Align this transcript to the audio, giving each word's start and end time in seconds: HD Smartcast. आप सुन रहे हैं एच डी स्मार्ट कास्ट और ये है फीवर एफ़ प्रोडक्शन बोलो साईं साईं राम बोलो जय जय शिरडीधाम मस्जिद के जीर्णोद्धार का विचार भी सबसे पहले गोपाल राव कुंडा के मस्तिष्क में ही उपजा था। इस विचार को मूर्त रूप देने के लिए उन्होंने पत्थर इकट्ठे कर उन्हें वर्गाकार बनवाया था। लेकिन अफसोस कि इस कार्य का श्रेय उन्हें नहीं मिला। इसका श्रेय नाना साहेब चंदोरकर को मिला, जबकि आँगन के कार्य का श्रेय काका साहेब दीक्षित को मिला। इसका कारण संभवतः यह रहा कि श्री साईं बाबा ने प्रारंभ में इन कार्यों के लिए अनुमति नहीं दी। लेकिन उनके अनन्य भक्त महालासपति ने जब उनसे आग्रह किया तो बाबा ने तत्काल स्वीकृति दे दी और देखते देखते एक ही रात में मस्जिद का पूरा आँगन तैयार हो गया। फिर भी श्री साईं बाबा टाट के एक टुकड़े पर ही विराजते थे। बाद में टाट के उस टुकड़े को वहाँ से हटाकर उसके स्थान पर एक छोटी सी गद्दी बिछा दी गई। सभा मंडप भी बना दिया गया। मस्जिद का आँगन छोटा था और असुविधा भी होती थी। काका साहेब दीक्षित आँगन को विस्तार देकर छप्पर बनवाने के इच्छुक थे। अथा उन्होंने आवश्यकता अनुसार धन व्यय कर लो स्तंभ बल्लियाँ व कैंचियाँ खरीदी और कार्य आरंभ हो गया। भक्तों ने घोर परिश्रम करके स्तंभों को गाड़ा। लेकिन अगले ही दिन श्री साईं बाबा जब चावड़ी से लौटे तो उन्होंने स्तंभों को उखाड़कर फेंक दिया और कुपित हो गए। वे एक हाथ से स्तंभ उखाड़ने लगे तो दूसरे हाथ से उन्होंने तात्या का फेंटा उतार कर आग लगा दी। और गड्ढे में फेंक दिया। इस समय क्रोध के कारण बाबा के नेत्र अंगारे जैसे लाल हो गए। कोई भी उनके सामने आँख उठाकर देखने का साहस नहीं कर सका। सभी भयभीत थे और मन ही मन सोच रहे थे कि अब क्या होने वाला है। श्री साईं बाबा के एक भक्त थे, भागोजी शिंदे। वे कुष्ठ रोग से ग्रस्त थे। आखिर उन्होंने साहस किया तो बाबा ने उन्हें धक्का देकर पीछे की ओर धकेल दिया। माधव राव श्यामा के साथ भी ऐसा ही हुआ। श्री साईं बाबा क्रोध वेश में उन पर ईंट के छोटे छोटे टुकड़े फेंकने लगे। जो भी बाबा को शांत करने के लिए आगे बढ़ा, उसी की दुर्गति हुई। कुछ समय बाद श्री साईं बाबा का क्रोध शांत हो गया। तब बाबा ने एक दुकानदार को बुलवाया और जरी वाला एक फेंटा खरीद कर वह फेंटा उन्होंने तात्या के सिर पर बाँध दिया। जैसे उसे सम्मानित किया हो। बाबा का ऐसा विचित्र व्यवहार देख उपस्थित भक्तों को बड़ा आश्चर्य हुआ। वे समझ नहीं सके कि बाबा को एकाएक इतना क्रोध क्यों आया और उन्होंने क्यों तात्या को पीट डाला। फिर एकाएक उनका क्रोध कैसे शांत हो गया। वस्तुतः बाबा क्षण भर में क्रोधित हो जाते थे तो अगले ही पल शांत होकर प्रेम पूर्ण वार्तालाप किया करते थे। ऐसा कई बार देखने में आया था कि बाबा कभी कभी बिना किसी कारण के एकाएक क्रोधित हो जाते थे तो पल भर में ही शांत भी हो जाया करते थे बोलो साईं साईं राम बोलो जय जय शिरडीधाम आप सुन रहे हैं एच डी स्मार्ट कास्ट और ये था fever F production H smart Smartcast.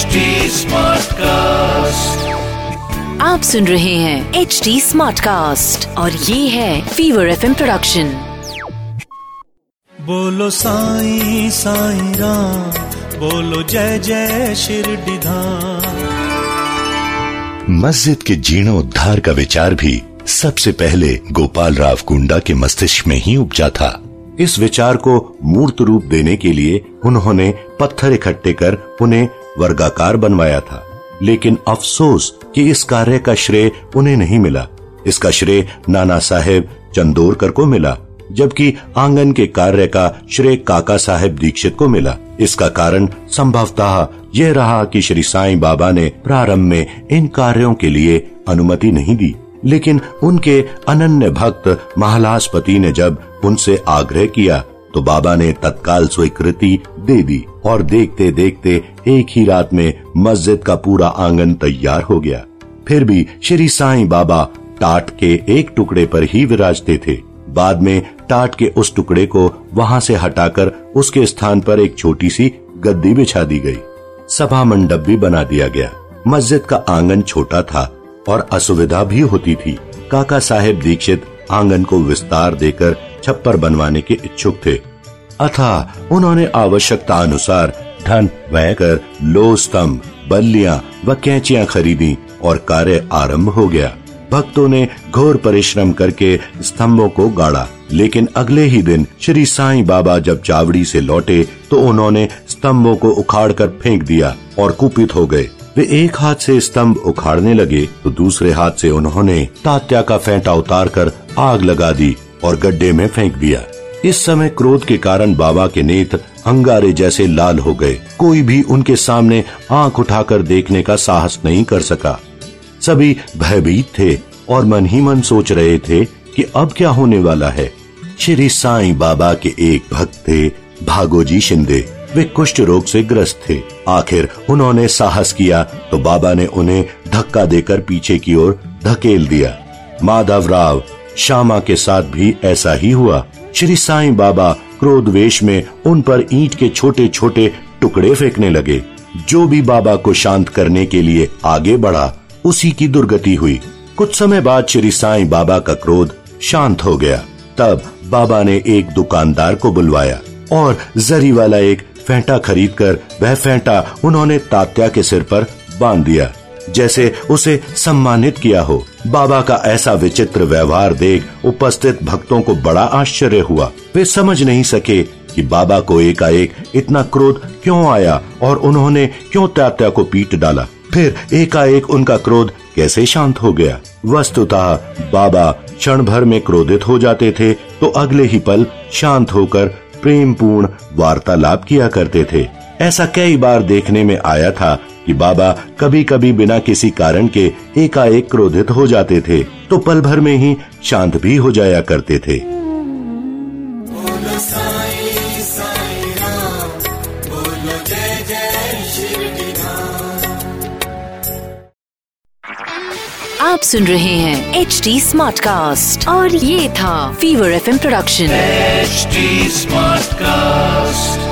HD 0.00 0.20
Smartcast. 0.56 2.20
आप 3.20 3.42
सुन 3.42 3.66
रहे 3.66 3.94
हैं 3.94 4.34
एच 4.34 4.60
डी 4.64 4.80
स्मार्ट 4.80 5.20
कास्ट 5.20 5.86
और 5.98 6.12
ये 6.12 6.48
है 6.48 6.88
फीवर 6.88 7.28
एफ़ 7.28 7.46
प्रोडक्शन 7.46 8.12
बोलो 9.92 10.50
साईं 10.50 11.50
साईं 11.50 12.14
राम 12.14 12.70
बोलो 13.18 13.62
जय 13.62 13.98
जय 13.98 14.54
शिरडीधाम 14.54 15.98
मस्जिद 17.86 18.22
के 18.22 18.36
जीर्णोद्धार 18.48 19.20
का 19.20 19.32
विचार 19.32 19.74
भी 19.74 20.02
सबसे 20.26 20.72
पहले 20.72 21.14
गोपाल 21.32 21.74
राव 21.74 21.98
कुंडा 22.06 22.38
के 22.38 22.54
मस्तिष्क 22.54 23.06
में 23.06 23.16
ही 23.16 23.36
उपजा 23.36 23.68
था। 23.70 23.90
इस 24.40 24.58
विचार 24.58 24.96
को 24.96 25.38
मूर्त 25.44 25.80
रूप 25.80 26.04
देने 26.04 26.36
के 26.36 26.52
लिए 26.52 26.84
उन्होंने 27.04 27.50
पत्थर 27.80 28.12
इकट्ठे 28.12 28.52
कर 28.52 28.76
उन्हें 29.00 29.28
वर्गाकार 29.60 30.16
बनवाया 30.16 30.60
था। 30.60 30.86
लेकिन 31.22 31.58
अफसोस 31.68 32.38
कि 32.54 32.70
इस 32.70 32.84
कार्य 32.84 33.18
का 33.18 33.34
श्रेय 33.34 33.70
उन्हें 33.96 34.16
नहीं 34.16 34.38
मिला। 34.38 34.66
इसका 35.06 35.30
श्रेय 35.30 35.68
नाना 35.88 36.18
साहेब 36.18 36.68
चंदोरकर 36.94 37.50
को 37.50 37.66
मिला, 37.66 37.96
जबकि 38.32 38.74
आँगन 38.96 39.32
के 39.32 39.46
कार्य 39.46 39.86
का 39.86 40.20
श्रेय 40.30 40.56
काका 40.56 40.96
साहेब 40.96 41.36
दीक्षित 41.36 41.76
को 41.76 41.88
मिला। 41.88 42.16
इसका 42.40 42.68
कारण 42.68 43.08
संभवतः 43.28 44.08
यह 44.34 44.52
रहा 44.52 44.84
कि 44.84 45.02
श्री 45.02 45.22
साईं 45.22 45.60
बाबा 45.60 45.90
ने 45.90 46.12
प्रारंभ 46.24 46.58
में 46.58 47.02
इन 47.10 47.26
कार्यों 47.26 47.74
के 47.74 47.88
लिए 47.88 48.30
अनुमति 48.48 48.92
नहीं 48.92 49.16
दी। 49.16 49.36
लेकिन 49.64 50.00
उनके 50.22 50.64
अनन्य 50.88 51.30
भक्त 51.30 51.94
महालासपति 51.98 52.78
ने 52.78 52.92
जब 52.92 53.18
उनसे 53.44 53.82
आग्रह 53.88 54.26
किया 54.26 54.64
तो 54.94 55.02
बाबा 55.02 55.34
ने 55.36 55.52
तत्काल 55.52 56.06
स्वीकृति 56.08 56.78
दे 57.00 57.22
दी 57.22 57.44
और 57.64 57.82
देखते 57.82 58.30
देखते 58.32 58.82
एक 59.08 59.26
ही 59.30 59.44
रात 59.44 59.72
में 59.74 60.02
मस्जिद 60.16 60.62
का 60.64 60.74
पूरा 60.76 61.08
आँगन 61.08 61.54
तैयार 61.54 62.02
हो 62.02 62.20
गया। 62.20 62.44
फिर 62.88 63.04
भी 63.04 63.26
श्री 63.42 63.68
साईं 63.68 64.08
बाबा 64.08 64.44
टाट 64.80 65.10
के 65.10 65.32
एक 65.48 65.70
टुकड़े 65.76 66.06
पर 66.06 66.22
ही 66.22 66.44
विराजते 66.44 67.00
थे। 67.06 67.18
बाद 67.48 67.82
में 67.82 68.02
टाट 68.28 68.54
के 68.54 68.72
उस 68.76 68.94
टुकड़े 68.94 69.26
को 69.26 69.50
वहाँ 69.74 70.00
से 70.00 70.14
हटाकर 70.14 70.68
उसके 70.96 71.26
स्थान 71.26 71.60
पर 71.60 71.80
एक 71.80 71.98
छोटी 71.98 72.30
सी 72.30 72.52
गद्दी 72.78 73.14
बिछा 73.14 73.42
दी 73.44 73.58
गई। 73.58 73.78
सभा 74.28 74.64
मंडप 74.64 74.98
भी 74.98 75.16
बना 75.16 75.42
दिया 75.42 75.68
गया। 75.68 75.90
मस्जिद 76.28 76.60
का 76.60 76.76
आँगन 76.88 77.22
छोटा 77.22 77.62
था 77.62 77.82
और 78.28 78.48
असुविधा 78.52 79.04
भी 79.04 79.20
होती 79.20 79.54
थी। 79.54 79.78
काका 80.10 80.38
साहेब 80.38 80.80
दीक्षित 80.80 81.24
आँगन 81.50 81.84
को 81.84 81.98
विस्तार 81.98 82.54
देकर 82.54 82.96
छप्पर 83.24 83.56
बनवाने 83.56 84.00
के 84.00 84.14
इच्छुक 84.24 84.60
थे। 84.66 84.74
अथा 85.40 85.94
उन्होंने 86.12 86.46
आवश्यकता 86.54 87.16
अनुसार 87.16 87.72
धन 88.06 88.28
व्यय 88.52 88.74
कर 88.74 89.00
लो 89.24 89.54
स्तंभ 89.56 90.00
बल्लियाँ 90.28 90.82
व 91.04 91.14
कैंचियाँ 91.14 91.64
खरीदी 91.66 92.16
और 92.42 92.58
कार्य 92.68 93.08
आरंभ 93.12 93.48
हो 93.48 93.66
गया। 93.68 93.96
भक्तों 94.32 94.66
ने 94.68 94.88
घोर 95.10 95.36
परिश्रम 95.36 95.92
करके 95.92 96.38
स्तंभों 96.62 97.08
को 97.08 97.28
गाड़ा। 97.28 97.66
लेकिन 97.92 98.28
अगले 98.36 98.64
ही 98.64 98.82
दिन 98.82 99.06
श्री 99.20 99.44
साईं 99.46 99.84
बाबा 99.86 100.18
जब 100.18 100.42
चावड़ी 100.42 100.84
से 100.84 101.00
लौटे 101.00 101.42
तो 101.70 101.80
उन्होंने 101.80 102.28
स्तंभों 102.48 102.94
को 102.96 103.10
उखाड़कर 103.10 103.68
फेंक 103.82 104.02
दिया 104.02 104.34
और 104.58 104.72
कुपित 104.72 105.14
हो 105.14 105.26
गए। 105.26 105.48
वे 105.76 105.86
एक 105.94 106.16
हाथ 106.16 106.34
से 106.36 106.58
स्तंभ 106.60 106.96
उखाड़ने 106.96 107.54
लगे 107.54 107.86
तो 108.04 108.10
दूसरे 108.10 108.52
हाथ 108.52 108.70
से 108.72 108.90
उन्होंने 108.90 109.44
तात्या 109.64 110.02
का 110.02 110.18
फेंटा 110.18 110.52
उतार 110.52 110.88
कर 110.88 111.12
आग 111.38 111.62
लगा 111.62 111.90
दी। 111.92 112.16
और 112.44 112.56
गड्ढे 112.56 112.92
में 112.92 113.06
फेंक 113.08 113.34
दिया। 113.34 113.62
इस 114.04 114.24
समय 114.24 114.48
क्रोध 114.48 114.84
के 114.84 114.96
कारण 114.98 115.34
बाबा 115.34 115.66
के 115.66 115.82
नेत्र 115.82 116.20
अंगारे 116.46 116.92
जैसे 116.92 117.26
लाल 117.26 117.58
हो 117.58 117.74
गए। 117.74 117.98
कोई 118.18 118.42
भी 118.42 118.62
उनके 118.62 118.96
सामने 118.96 119.44
आँख 119.70 119.98
उठाकर 119.98 120.42
देखने 120.42 120.82
का 120.82 120.96
साहस 120.96 121.38
नहीं 121.44 121.64
कर 121.64 121.80
सका। 121.82 122.18
सभी 122.80 123.16
भयभीत 123.36 123.98
थे 123.98 124.18
और 124.48 124.64
मन 124.64 124.86
ही 124.86 125.00
मन 125.00 125.20
सोच 125.20 125.52
रहे 125.52 125.78
थे 125.78 126.04
कि 126.04 126.44
अब 126.56 126.72
क्या 126.72 126.90
होने 126.90 127.18
वाला 127.18 127.48
है। 127.48 127.70
श्री 128.18 128.48
साईं 128.48 128.98
बाबा 128.98 129.32
के 129.34 129.54
एक 129.60 129.94
भक्त 129.94 130.14
थे, 130.28 130.48
भागोजी 130.84 131.40
शिंदे। 131.40 131.84
वे 132.14 132.24
कुष्ठ 132.26 132.60
रोग 132.60 132.84
से 132.84 133.02
ग्रस्त 133.02 133.40
थे। 133.48 133.60
आखिर 133.88 134.28
उन्होंने 134.50 134.86
साहस 134.88 135.32
किया 135.32 135.62
तो 135.90 135.98
बाबा 135.98 136.32
ने 136.34 136.46
उन्हें 136.46 136.84
धक्का 137.08 137.44
देकर 137.44 137.80
पीछे 137.80 138.18
की 138.18 138.34
ओर 138.34 138.58
धकेल 138.84 139.26
दिया। 139.26 139.56
माधव 140.02 140.48
राव 140.48 140.82
श्यामा 141.16 141.60
के 141.60 141.76
साथ 141.76 142.02
भी 142.02 142.36
ऐसा 142.44 142.72
ही 142.72 142.90
हुआ। 142.90 143.26
श्री 143.54 143.76
साईं 143.76 144.16
बाबा 144.16 144.52
क्रोध 144.52 145.08
वेश 145.08 145.42
में 145.42 145.66
उन 145.86 146.02
पर 146.02 146.26
ईंट 146.32 146.54
के 146.54 146.68
छोटे 146.68 147.08
छोटे 147.08 147.52
टुकड़े 147.80 148.14
फेंकने 148.14 148.50
लगे। 148.50 148.82
जो 149.28 149.48
भी 149.48 149.62
बाबा 149.62 149.96
को 149.96 150.12
शांत 150.12 150.48
करने 150.48 150.86
के 150.86 151.02
लिए 151.02 151.28
आगे 151.44 151.76
बढ़ा, 151.76 152.16
उसी 152.44 152.70
की 152.70 152.88
दुर्गति 152.88 153.34
हुई। 153.34 153.60
कुछ 153.96 154.14
समय 154.14 154.40
बाद 154.40 154.66
श्री 154.66 154.90
साईं 154.90 155.28
बाबा 155.28 155.58
का 155.58 155.74
क्रोध 155.74 156.14
शांत 156.42 156.84
हो 156.84 156.96
गया। 156.96 157.24
तब 157.58 157.82
बाबा 158.04 158.42
ने 158.42 158.62
एक 158.66 158.90
दुकानदार 158.90 159.54
को 159.54 159.72
बुलवाया 159.72 160.20
और 160.52 160.78
जरी 160.96 161.32
वाला 161.32 161.58
एक 161.58 161.82
फेंटा 162.06 162.38
खरीद 162.38 162.70
कर 162.70 162.98
वह 163.22 163.34
फेंटा 163.34 163.94
उन्होंने 164.04 164.38
तात्या 164.38 164.88
के 164.88 165.02
सिर 165.02 165.22
पर 165.22 165.46
बाँध 165.80 166.04
दिया। 166.04 166.32
जैसे 166.70 167.12
उसे 167.30 167.60
सम्मानित 167.76 168.38
किया 168.38 168.62
हो। 168.62 168.82
बाबा 169.06 169.40
का 169.40 169.54
ऐसा 169.66 169.92
विचित्र 169.92 170.44
व्यवहार 170.44 170.94
देख 170.94 171.46
उपस्थित 171.46 172.02
भक्तों 172.02 172.40
को 172.42 172.54
बड़ा 172.54 172.82
आश्चर्य 172.82 173.40
हुआ। 173.40 173.70
वे 173.94 174.04
समझ 174.04 174.42
नहीं 174.42 174.62
सके 174.62 175.02
कि 175.34 175.42
बाबा 175.42 175.80
को 175.80 176.00
एकाएक 176.00 176.54
इतना 176.74 177.02
क्रोध 177.02 177.40
क्यों 177.62 177.86
आया 177.88 178.20
और 178.42 178.56
उन्होंने 178.58 179.06
क्यों 179.32 179.46
तात्या 179.48 179.88
को 179.88 180.04
पीट 180.04 180.34
डाला। 180.34 180.66
फिर 180.92 181.14
एकाएक 181.32 181.90
उनका 181.90 182.16
क्रोध 182.18 182.52
कैसे 182.76 183.04
शांत 183.06 183.42
हो 183.42 183.52
गया। 183.52 183.78
वस्तुतः 184.06 184.72
बाबा 185.12 185.50
क्षण 185.52 186.02
भर 186.02 186.24
में 186.24 186.40
क्रोधित 186.40 186.86
हो 186.88 186.98
जाते 186.98 187.30
थे 187.32 187.52
तो 187.52 187.88
अगले 187.96 188.24
ही 188.24 188.38
पल 188.38 188.66
शांत 188.92 189.32
होकर 189.32 189.66
प्रेम 190.02 190.32
पूर्ण 190.34 190.68
वार्तालाप 190.96 191.64
किया 191.64 191.88
करते 191.88 192.24
थे। 192.32 192.46
ऐसा 192.80 193.06
कई 193.06 193.36
बार 193.36 193.62
देखने 193.62 194.04
में 194.04 194.18
आया 194.18 194.50
था 194.50 194.78
कि 195.10 195.14
बाबा 195.18 195.50
कभी 195.80 196.02
कभी 196.04 196.32
बिना 196.32 196.58
किसी 196.66 196.88
कारण 196.98 197.28
के 197.36 197.44
एकाएक 197.78 198.30
क्रोधित 198.30 198.70
हो 198.70 198.86
जाते 198.86 199.20
थे 199.28 199.42
तो 199.70 199.78
पल 199.86 200.00
भर 200.00 200.20
में 200.26 200.36
ही 200.38 200.56
शांत 200.84 201.16
भी 201.22 201.36
हो 201.36 201.50
जाया 201.52 201.80
करते 201.88 202.18
थे 202.26 202.38
बोलो 203.88 204.38
साईं 204.38 205.40
साईं 205.46 206.14
राम 206.18 206.78
बोलो 207.26 207.78
जय 207.88 208.22
जय 208.28 208.84
शिरडीधाम 208.90 210.28
आप 213.46 213.60
सुन 213.62 213.86
रहे 213.86 214.14
हैं 214.18 214.60
एच 214.60 214.80
डी 214.84 214.98
स्मार्ट 215.00 215.40
कास्ट 215.40 216.08
और 216.08 216.34
ये 216.36 216.68
था 216.78 216.94
fever 217.20 217.52
F 217.52 217.70
production 217.78 218.30
H 218.36 219.06
smart 219.58 220.14
Smartcast. 220.14 221.29